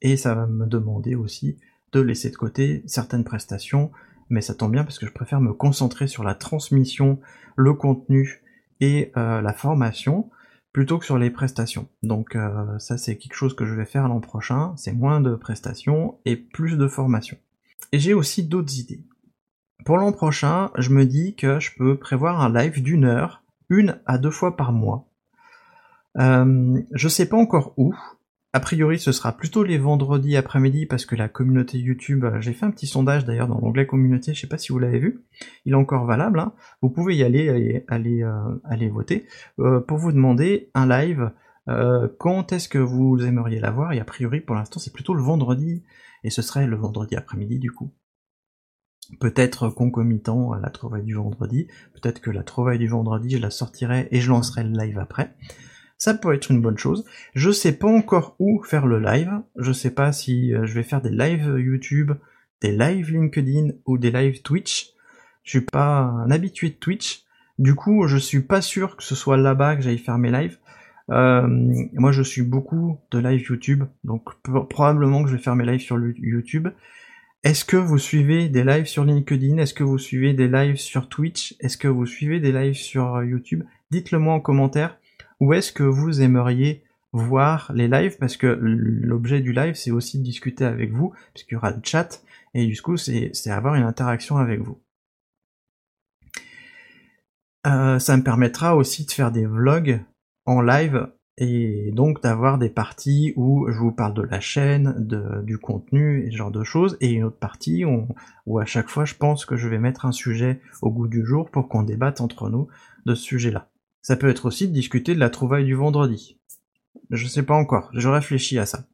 Et 0.00 0.16
ça 0.16 0.34
va 0.34 0.46
me 0.46 0.66
demander 0.66 1.14
aussi 1.14 1.58
de 1.92 2.00
laisser 2.00 2.30
de 2.30 2.36
côté 2.36 2.82
certaines 2.86 3.24
prestations, 3.24 3.92
mais 4.28 4.40
ça 4.40 4.54
tombe 4.54 4.72
bien 4.72 4.82
parce 4.82 4.98
que 4.98 5.06
je 5.06 5.12
préfère 5.12 5.40
me 5.40 5.52
concentrer 5.52 6.08
sur 6.08 6.24
la 6.24 6.34
transmission, 6.34 7.20
le 7.54 7.74
contenu 7.74 8.42
et 8.80 9.12
euh, 9.16 9.40
la 9.40 9.52
formation 9.52 10.30
plutôt 10.72 10.98
que 10.98 11.04
sur 11.04 11.18
les 11.18 11.30
prestations. 11.30 11.88
Donc 12.02 12.36
euh, 12.36 12.78
ça 12.78 12.96
c'est 12.98 13.16
quelque 13.16 13.34
chose 13.34 13.54
que 13.54 13.66
je 13.66 13.74
vais 13.74 13.84
faire 13.84 14.08
l'an 14.08 14.20
prochain, 14.20 14.74
c'est 14.76 14.92
moins 14.92 15.20
de 15.20 15.34
prestations 15.34 16.18
et 16.24 16.36
plus 16.36 16.76
de 16.76 16.88
formation. 16.88 17.36
Et 17.92 17.98
j'ai 17.98 18.14
aussi 18.14 18.44
d'autres 18.44 18.78
idées. 18.78 19.04
Pour 19.84 19.96
l'an 19.96 20.12
prochain, 20.12 20.70
je 20.78 20.90
me 20.90 21.04
dis 21.04 21.34
que 21.34 21.58
je 21.58 21.72
peux 21.76 21.98
prévoir 21.98 22.40
un 22.40 22.52
live 22.52 22.82
d'une 22.82 23.04
heure, 23.04 23.42
une 23.68 24.00
à 24.06 24.16
deux 24.18 24.30
fois 24.30 24.56
par 24.56 24.72
mois. 24.72 25.08
Euh, 26.18 26.80
je 26.92 27.08
sais 27.08 27.28
pas 27.28 27.36
encore 27.36 27.74
où, 27.76 27.94
a 28.54 28.60
priori, 28.60 28.98
ce 28.98 29.12
sera 29.12 29.32
plutôt 29.32 29.62
les 29.62 29.78
vendredis 29.78 30.36
après-midi 30.36 30.84
parce 30.84 31.06
que 31.06 31.16
la 31.16 31.28
communauté 31.28 31.78
YouTube, 31.78 32.24
euh, 32.24 32.40
j'ai 32.40 32.52
fait 32.52 32.66
un 32.66 32.70
petit 32.70 32.86
sondage 32.86 33.24
d'ailleurs 33.24 33.48
dans 33.48 33.58
l'onglet 33.58 33.86
communauté, 33.86 34.34
je 34.34 34.40
sais 34.40 34.46
pas 34.46 34.58
si 34.58 34.72
vous 34.72 34.78
l'avez 34.78 34.98
vu, 34.98 35.24
il 35.64 35.72
est 35.72 35.76
encore 35.76 36.04
valable. 36.04 36.38
Hein. 36.38 36.52
Vous 36.82 36.90
pouvez 36.90 37.16
y 37.16 37.22
aller, 37.22 37.48
aller, 37.48 37.84
aller, 37.88 38.22
euh, 38.22 38.90
voter 38.90 39.26
euh, 39.58 39.80
pour 39.80 39.96
vous 39.96 40.12
demander 40.12 40.70
un 40.74 40.86
live. 40.86 41.30
quand 42.18 42.52
est-ce 42.52 42.68
que 42.68 42.78
vous 42.78 43.18
aimeriez 43.24 43.60
l'avoir? 43.60 43.92
Et 43.92 44.00
a 44.00 44.04
priori, 44.04 44.40
pour 44.40 44.56
l'instant, 44.56 44.80
c'est 44.80 44.92
plutôt 44.92 45.14
le 45.14 45.22
vendredi 45.22 45.84
et 46.24 46.30
ce 46.30 46.42
serait 46.42 46.66
le 46.66 46.76
vendredi 46.76 47.16
après-midi 47.16 47.58
du 47.58 47.70
coup. 47.70 47.94
Peut-être 49.18 49.68
concomitant 49.68 50.52
à 50.52 50.60
la 50.60 50.70
trouvaille 50.70 51.04
du 51.04 51.14
vendredi. 51.14 51.68
Peut-être 51.94 52.20
que 52.20 52.30
la 52.30 52.42
trouvaille 52.42 52.78
du 52.78 52.88
vendredi, 52.88 53.30
je 53.30 53.38
la 53.38 53.50
sortirai 53.50 54.08
et 54.10 54.20
je 54.20 54.28
lancerai 54.28 54.64
le 54.64 54.76
live 54.78 54.98
après 54.98 55.34
ça 56.02 56.14
peut 56.14 56.34
être 56.34 56.50
une 56.50 56.60
bonne 56.60 56.78
chose. 56.78 57.04
Je 57.36 57.52
sais 57.52 57.70
pas 57.70 57.86
encore 57.86 58.34
où 58.40 58.60
faire 58.64 58.88
le 58.88 58.98
live. 58.98 59.30
Je 59.56 59.70
sais 59.70 59.92
pas 59.92 60.10
si 60.10 60.52
euh, 60.52 60.66
je 60.66 60.74
vais 60.74 60.82
faire 60.82 61.00
des 61.00 61.10
lives 61.10 61.54
YouTube, 61.60 62.10
des 62.60 62.72
lives 62.72 63.12
LinkedIn 63.12 63.68
ou 63.86 63.98
des 63.98 64.10
lives 64.10 64.42
Twitch. 64.42 64.94
Je 65.44 65.50
suis 65.50 65.60
pas 65.60 65.98
un 66.00 66.28
habitué 66.32 66.70
de 66.70 66.74
Twitch. 66.74 67.22
Du 67.60 67.76
coup, 67.76 68.08
je 68.08 68.16
suis 68.16 68.40
pas 68.40 68.60
sûr 68.60 68.96
que 68.96 69.04
ce 69.04 69.14
soit 69.14 69.36
là-bas 69.36 69.76
que 69.76 69.82
j'aille 69.82 69.98
faire 69.98 70.18
mes 70.18 70.32
lives. 70.32 70.58
Euh, 71.10 71.46
moi, 71.92 72.10
je 72.10 72.22
suis 72.24 72.42
beaucoup 72.42 72.98
de 73.12 73.20
live 73.20 73.46
YouTube, 73.48 73.84
donc 74.02 74.24
probablement 74.70 75.22
que 75.22 75.30
je 75.30 75.36
vais 75.36 75.42
faire 75.42 75.54
mes 75.54 75.64
lives 75.64 75.82
sur 75.82 76.00
YouTube. 76.00 76.66
Est-ce 77.44 77.64
que 77.64 77.76
vous 77.76 77.98
suivez 77.98 78.48
des 78.48 78.64
lives 78.64 78.86
sur 78.86 79.04
LinkedIn? 79.04 79.58
Est-ce 79.58 79.74
que 79.74 79.84
vous 79.84 79.98
suivez 79.98 80.32
des 80.32 80.48
lives 80.48 80.78
sur 80.78 81.08
Twitch? 81.08 81.54
Est-ce 81.60 81.76
que 81.76 81.86
vous 81.86 82.06
suivez 82.06 82.40
des 82.40 82.50
lives 82.50 82.74
sur 82.74 83.14
euh, 83.14 83.24
YouTube? 83.24 83.62
Dites-le 83.92 84.18
moi 84.18 84.34
en 84.34 84.40
commentaire. 84.40 84.98
Où 85.42 85.54
est-ce 85.54 85.72
que 85.72 85.82
vous 85.82 86.22
aimeriez 86.22 86.84
voir 87.10 87.72
les 87.74 87.88
lives? 87.88 88.16
Parce 88.18 88.36
que 88.36 88.46
l'objet 88.46 89.40
du 89.40 89.52
live, 89.52 89.74
c'est 89.74 89.90
aussi 89.90 90.20
de 90.20 90.22
discuter 90.22 90.64
avec 90.64 90.92
vous, 90.92 91.14
puisqu'il 91.34 91.54
y 91.54 91.56
aura 91.56 91.72
le 91.72 91.80
chat, 91.82 92.22
et 92.54 92.64
du 92.64 92.80
coup, 92.80 92.96
c'est 92.96 93.32
avoir 93.48 93.74
une 93.74 93.82
interaction 93.82 94.36
avec 94.36 94.60
vous. 94.60 94.80
Euh, 97.66 97.98
ça 97.98 98.16
me 98.16 98.22
permettra 98.22 98.76
aussi 98.76 99.04
de 99.04 99.10
faire 99.10 99.32
des 99.32 99.44
vlogs 99.44 100.00
en 100.46 100.60
live 100.60 101.08
et 101.38 101.90
donc 101.92 102.22
d'avoir 102.22 102.56
des 102.56 102.70
parties 102.70 103.32
où 103.34 103.68
je 103.68 103.78
vous 103.78 103.90
parle 103.90 104.14
de 104.14 104.22
la 104.22 104.38
chaîne, 104.38 104.94
du 105.42 105.58
contenu 105.58 106.24
et 106.24 106.30
ce 106.30 106.36
genre 106.36 106.52
de 106.52 106.62
choses, 106.62 106.96
et 107.00 107.10
une 107.10 107.24
autre 107.24 107.38
partie 107.38 107.84
où, 107.84 108.06
où, 108.46 108.60
à 108.60 108.64
chaque 108.64 108.88
fois 108.88 109.04
je 109.04 109.14
pense 109.14 109.44
que 109.44 109.56
je 109.56 109.66
vais 109.66 109.78
mettre 109.78 110.06
un 110.06 110.12
sujet 110.12 110.60
au 110.82 110.92
goût 110.92 111.08
du 111.08 111.26
jour 111.26 111.50
pour 111.50 111.68
qu'on 111.68 111.82
débatte 111.82 112.20
entre 112.20 112.48
nous 112.48 112.68
de 113.06 113.16
ce 113.16 113.24
sujet-là. 113.24 113.71
Ça 114.02 114.16
peut 114.16 114.28
être 114.28 114.46
aussi 114.46 114.68
de 114.68 114.74
discuter 114.74 115.14
de 115.14 115.20
la 115.20 115.30
trouvaille 115.30 115.64
du 115.64 115.74
vendredi. 115.74 116.38
Je 117.10 117.26
sais 117.26 117.42
pas 117.42 117.54
encore, 117.54 117.90
je 117.94 118.08
réfléchis 118.08 118.58
à 118.58 118.66
ça. 118.66 118.84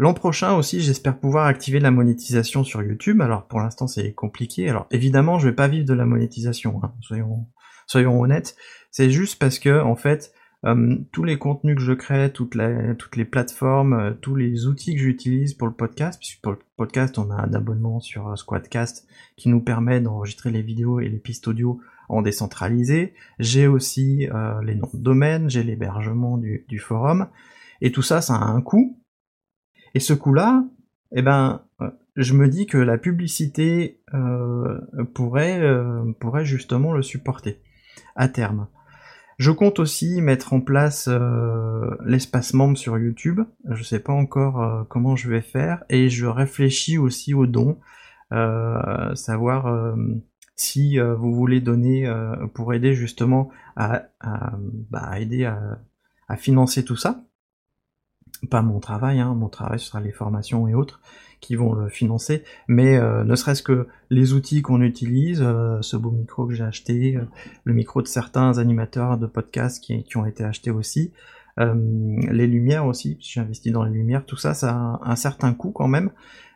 L'an 0.00 0.14
prochain 0.14 0.54
aussi, 0.54 0.80
j'espère 0.80 1.18
pouvoir 1.18 1.46
activer 1.46 1.80
la 1.80 1.90
monétisation 1.90 2.62
sur 2.62 2.82
YouTube. 2.82 3.20
Alors 3.20 3.48
pour 3.48 3.58
l'instant, 3.58 3.88
c'est 3.88 4.12
compliqué. 4.12 4.68
Alors 4.68 4.86
évidemment, 4.92 5.40
je 5.40 5.48
vais 5.48 5.54
pas 5.54 5.66
vivre 5.66 5.86
de 5.86 5.94
la 5.94 6.06
monétisation. 6.06 6.80
Hein. 6.84 6.92
Soyons, 7.00 7.46
soyons 7.86 8.20
honnêtes. 8.20 8.54
C'est 8.92 9.10
juste 9.10 9.40
parce 9.40 9.58
que 9.58 9.82
en 9.82 9.96
fait, 9.96 10.32
euh, 10.64 10.96
tous 11.12 11.24
les 11.24 11.38
contenus 11.38 11.76
que 11.76 11.82
je 11.82 11.92
crée, 11.92 12.32
toutes 12.32 12.54
les, 12.54 12.94
toutes 12.96 13.16
les 13.16 13.24
plateformes, 13.24 13.92
euh, 13.92 14.12
tous 14.12 14.34
les 14.34 14.66
outils 14.66 14.94
que 14.94 15.00
j'utilise 15.00 15.54
pour 15.54 15.68
le 15.68 15.74
podcast, 15.74 16.18
puisque 16.18 16.40
pour 16.40 16.52
le 16.52 16.58
podcast, 16.76 17.18
on 17.18 17.30
a 17.30 17.34
un 17.34 17.54
abonnement 17.54 18.00
sur 18.00 18.28
euh, 18.28 18.36
Squadcast 18.36 19.06
qui 19.36 19.48
nous 19.48 19.60
permet 19.60 20.00
d'enregistrer 20.00 20.50
les 20.50 20.62
vidéos 20.62 21.00
et 21.00 21.08
les 21.08 21.18
pistes 21.18 21.46
audio 21.46 21.80
en 22.08 22.22
décentralisé, 22.22 23.14
j'ai 23.38 23.66
aussi 23.66 24.28
euh, 24.32 24.62
les 24.62 24.74
noms 24.74 24.90
de 24.92 25.02
domaine, 25.02 25.50
j'ai 25.50 25.62
l'hébergement 25.62 26.38
du, 26.38 26.78
forum, 26.78 27.28
et 27.80 27.92
tout 27.92 28.02
ça, 28.02 28.20
ça 28.20 28.34
a 28.34 28.44
un 28.44 28.60
coût. 28.60 29.00
Et 29.94 30.00
ce 30.00 30.12
coût-là, 30.14 30.64
eh 31.12 31.22
ben, 31.22 31.62
euh, 31.80 31.90
je 32.16 32.34
me 32.34 32.48
dis 32.48 32.66
que 32.66 32.78
la 32.78 32.98
publicité 32.98 34.00
euh, 34.14 34.78
pourrait, 35.14 35.62
pourrait 36.20 36.44
justement 36.44 36.92
le 36.92 37.02
supporter 37.02 37.60
à 38.16 38.28
terme. 38.28 38.68
Je 39.38 39.52
compte 39.52 39.78
aussi 39.78 40.20
mettre 40.20 40.52
en 40.52 40.60
place 40.60 41.08
l'espace 42.04 42.54
membre 42.54 42.76
sur 42.76 42.98
YouTube. 42.98 43.40
Je 43.70 43.84
sais 43.84 44.00
pas 44.00 44.12
encore 44.12 44.84
comment 44.88 45.14
je 45.14 45.30
vais 45.30 45.42
faire 45.42 45.84
et 45.88 46.08
je 46.08 46.26
réfléchis 46.26 46.98
aussi 46.98 47.34
aux 47.34 47.46
dons, 47.46 47.78
savoir 48.32 49.94
si 50.58 50.98
euh, 50.98 51.14
vous 51.14 51.32
voulez 51.32 51.60
donner 51.60 52.06
euh, 52.06 52.46
pour 52.48 52.74
aider 52.74 52.92
justement 52.92 53.48
à, 53.76 54.08
bah, 54.90 55.18
aider 55.18 55.44
à, 55.44 56.36
financer 56.36 56.84
tout 56.84 56.96
ça. 56.96 57.24
Pas 58.50 58.60
mon 58.60 58.80
travail, 58.80 59.20
hein, 59.20 59.34
mon 59.34 59.48
travail 59.48 59.78
ce 59.78 59.86
sera 59.86 60.00
les 60.00 60.12
formations 60.12 60.68
et 60.68 60.74
autres 60.74 61.00
qui 61.40 61.54
vont 61.54 61.72
le 61.72 61.88
financer, 61.88 62.42
mais 62.66 62.96
euh, 62.96 63.22
ne 63.22 63.36
serait-ce 63.36 63.62
que 63.62 63.86
les 64.10 64.32
outils 64.32 64.60
qu'on 64.60 64.82
utilise, 64.82 65.38
ce 65.38 65.96
beau 65.96 66.10
micro 66.10 66.46
que 66.46 66.52
j'ai 66.52 66.64
acheté, 66.64 67.16
le 67.64 67.72
micro 67.72 68.02
de 68.02 68.08
certains 68.08 68.58
animateurs 68.58 69.16
de 69.16 69.26
podcasts 69.26 69.82
qui, 69.82 70.16
ont 70.16 70.26
été 70.26 70.42
achetés 70.42 70.72
aussi, 70.72 71.12
les 71.56 72.46
lumières 72.46 72.86
aussi, 72.86 73.16
j'ai 73.20 73.40
investi 73.40 73.70
dans 73.70 73.84
les 73.84 73.92
lumières, 73.92 74.26
tout 74.26 74.36
ça, 74.36 74.52
ça 74.52 74.72
a 74.72 75.00
un 75.10 75.16
certain 75.16 75.54
coût 75.54 75.70
quand 75.70 75.88
même, 75.88 76.10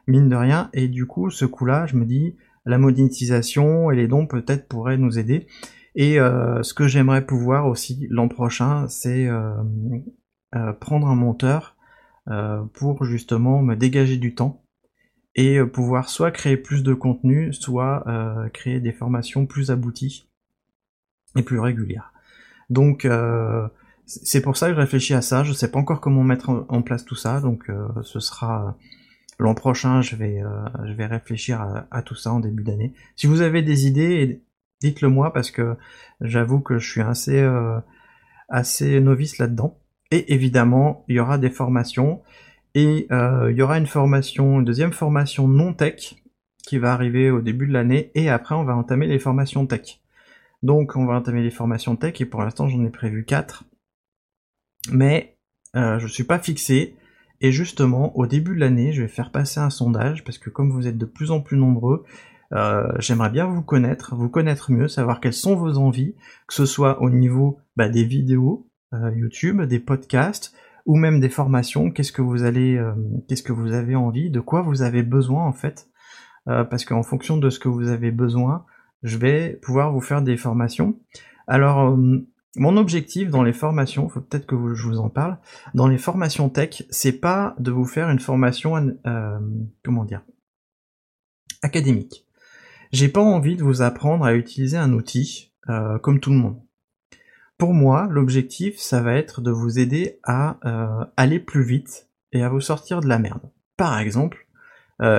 mine 0.09 0.29
de 0.29 0.37
rien, 0.37 0.69
et 0.73 0.89
du 0.89 1.07
coup, 1.07 1.31
ce 1.31 1.45
coût-là, 1.45 1.87
je 1.87 1.97
me 1.97 2.05
dis, 2.05 2.35
la 2.65 2.79
monétisation 2.79 3.91
et 3.91 3.97
les 3.97 4.09
dons 4.09 4.27
peut-être 4.27 4.69
pourraient 4.69 4.99
nous 4.99 5.19
aider. 5.19 5.47
Et 5.95 6.19
euh, 6.19 6.63
ce 6.63 6.75
que 6.75 6.89
j'aimerais 6.89 7.27
pouvoir 7.27 7.67
aussi 7.67 8.07
l'an 8.11 8.29
prochain, 8.29 8.89
c'est 8.89 9.27
euh, 9.27 9.53
euh, 10.55 10.73
prendre 10.73 11.09
un 11.09 11.15
monteur 11.15 11.77
pour 12.73 13.03
justement 13.03 13.63
me 13.63 13.75
dégager 13.75 14.17
du 14.17 14.37
temps 14.37 14.65
et 15.35 15.61
pouvoir 15.65 16.09
soit 16.09 16.31
créer 16.31 16.57
plus 16.57 16.85
de 16.85 16.95
contenu, 16.95 17.53
soit 17.53 18.05
créer 18.55 18.79
des 18.79 18.93
formations 18.93 19.45
plus 19.45 19.73
abouties 19.73 20.31
et 21.35 21.43
plus 21.43 21.59
régulières. 21.59 22.13
Donc 22.71 23.09
c'est 24.07 24.41
pour 24.41 24.57
ça 24.57 24.69
que 24.69 24.75
je 24.75 24.79
réfléchis 24.79 25.15
à 25.15 25.21
ça. 25.21 25.43
Je 25.43 25.53
sais 25.53 25.69
pas 25.69 25.81
encore 25.81 26.01
comment 26.01 26.23
mettre 26.23 26.65
en 26.69 26.83
place 26.83 27.05
tout 27.05 27.17
ça, 27.17 27.41
donc 27.41 27.69
ce 28.03 28.21
sera 28.21 28.79
L'an 29.43 29.55
prochain, 29.55 30.03
je 30.03 30.15
vais, 30.15 30.41
euh, 30.41 31.07
réfléchir 31.07 31.61
à, 31.91 32.03
tout 32.03 32.15
ça 32.15 32.33
en 32.33 32.39
début 32.39 32.63
d'année. 32.63 32.95
Si 33.17 33.27
vous 33.27 33.41
avez 33.41 33.63
des 33.63 33.89
idées, 33.89 34.41
dites-le 34.81 35.09
moi 35.09 35.33
parce 35.33 35.51
que 35.51 35.77
j'avoue 36.21 36.61
que 36.61 36.79
je 36.79 36.89
suis 36.89 37.01
assez, 37.01 37.41
euh, 37.41 37.81
assez 38.49 39.01
novice 39.01 39.39
là-dedans. 39.39 39.81
Et 40.13 40.33
évidemment, 40.33 41.05
il 41.09 41.17
y 41.17 41.21
aura 41.21 41.39
des 41.39 41.51
formations 41.51 42.23
et 42.77 43.09
euh, 43.11 43.51
il 43.51 43.57
y 43.57 43.63
aura 43.63 43.79
une 43.79 43.89
formation, 43.89 44.61
une 44.61 44.65
deuxième 44.65 44.93
formation 44.93 45.49
non 45.49 45.75
tech 45.75 46.15
qui 46.59 46.79
va 46.79 46.93
arriver 46.93 47.33
au 47.33 47.41
début 47.41 47.67
de 47.67 47.73
l'année 47.73 48.13
et 48.15 48.31
après 48.31 48.55
on 48.55 48.63
va 48.63 48.77
entamer 48.77 49.09
les 49.09 49.19
formations 49.19 49.67
tech. 49.67 50.01
Donc 50.63 50.95
on 50.95 51.05
va 51.05 51.15
entamer 51.15 51.43
les 51.43 51.51
formations 51.51 51.97
tech 51.97 52.21
et 52.21 52.27
pour 52.27 52.43
l'instant 52.43 52.69
j'en 52.69 52.85
ai 52.85 52.91
prévu 52.91 53.25
quatre. 53.25 53.65
Mais 54.93 55.37
je 55.75 56.07
suis 56.07 56.25
pas 56.25 56.39
fixé 56.39 56.95
Et 57.43 57.51
justement, 57.51 58.17
au 58.17 58.29
début 58.29 58.55
de 58.55 58.61
l'année, 58.61 58.93
je 58.93 59.03
vais 59.03 59.09
faire 59.09 59.33
passer 59.33 59.59
un 59.59 59.69
sondage, 59.69 60.23
parce 60.23 60.39
que 60.39 60.49
comme 60.49 60.71
vous 60.71 60.87
êtes 60.87 60.97
de 60.97 61.05
plus 61.05 61.33
en 61.33 61.41
plus 61.41 61.59
nombreux, 61.59 62.05
euh, 62.53 62.87
j'aimerais 63.01 63.31
bien 63.31 63.47
vous 63.47 63.63
connaître, 63.63 64.15
vous 64.15 64.29
connaître 64.29 64.71
mieux, 64.71 64.87
savoir 64.87 65.21
quelles 65.21 65.33
sont 65.33 65.57
vos 65.57 65.77
envies, 65.77 66.15
que 66.47 66.55
ce 66.55 66.67
soit 66.67 67.03
au 67.03 67.11
niveau 67.11 67.59
bah, 67.77 67.89
des 67.89 68.05
vidéos 68.05 68.69
euh, 68.95 69.11
YouTube, 69.17 69.61
des 69.63 69.81
podcasts, 69.81 70.55
ou 70.87 70.97
même 70.97 71.19
des 71.19 71.29
formations. 71.29 71.91
Qu'est-ce 71.91 72.13
que 72.13 72.23
vous 72.23 72.45
allez, 72.45 72.77
euh, 72.77 72.93
qu'est-ce 73.29 73.43
que 73.43 73.53
vous 73.53 73.73
avez 73.73 73.97
envie, 73.97 74.31
de 74.31 74.41
quoi 74.41 74.63
vous 74.63 74.83
avez 74.83 75.03
besoin 75.03 75.45
en 75.45 75.53
fait, 75.53 75.89
parce 76.45 76.85
qu'en 76.85 77.03
fonction 77.03 77.37
de 77.37 77.51
ce 77.51 77.59
que 77.61 77.69
vous 77.69 77.89
avez 77.89 78.11
besoin, 78.11 78.67
je 79.03 79.17
vais 79.17 79.61
pouvoir 79.63 79.93
vous 79.93 80.01
faire 80.01 80.23
des 80.23 80.37
formations. 80.37 80.99
Alors 81.47 81.97
mon 82.57 82.77
objectif 82.77 83.31
dans 83.31 83.43
les 83.43 83.53
formations, 83.53 84.09
faut 84.09 84.21
peut-être 84.21 84.47
que 84.47 84.75
je 84.75 84.87
vous 84.87 84.99
en 84.99 85.09
parle, 85.09 85.39
dans 85.75 85.89
les 85.89 85.99
formations 85.99 86.51
tech, 86.51 86.83
c'est 86.91 87.19
pas 87.19 87.55
de 87.59 87.71
vous 87.71 87.87
faire 87.87 88.11
une 88.11 88.19
formation, 88.19 88.77
euh, 89.07 89.39
comment 89.83 90.05
dire, 90.05 90.23
académique. 91.63 92.27
J'ai 92.93 93.09
pas 93.09 93.23
envie 93.23 93.57
de 93.57 93.63
vous 93.63 93.81
apprendre 93.81 94.25
à 94.25 94.35
utiliser 94.35 94.77
un 94.77 94.93
outil 94.93 95.53
euh, 95.71 95.99
comme 95.99 96.21
tout 96.21 96.31
le 96.31 96.37
monde. 96.37 96.61
Pour 97.57 97.73
moi, 97.73 98.07
l'objectif, 98.11 98.79
ça 98.79 99.01
va 99.01 99.15
être 99.15 99.41
de 99.41 99.51
vous 99.51 99.79
aider 99.79 100.19
à 100.23 100.59
euh, 100.67 101.07
aller 101.17 101.39
plus 101.39 101.63
vite 101.63 102.11
et 102.33 102.43
à 102.43 102.51
vous 102.51 102.61
sortir 102.61 103.01
de 103.01 103.09
la 103.09 103.19
merde. 103.19 103.51
Par 103.77 103.99
exemple, 103.99 104.47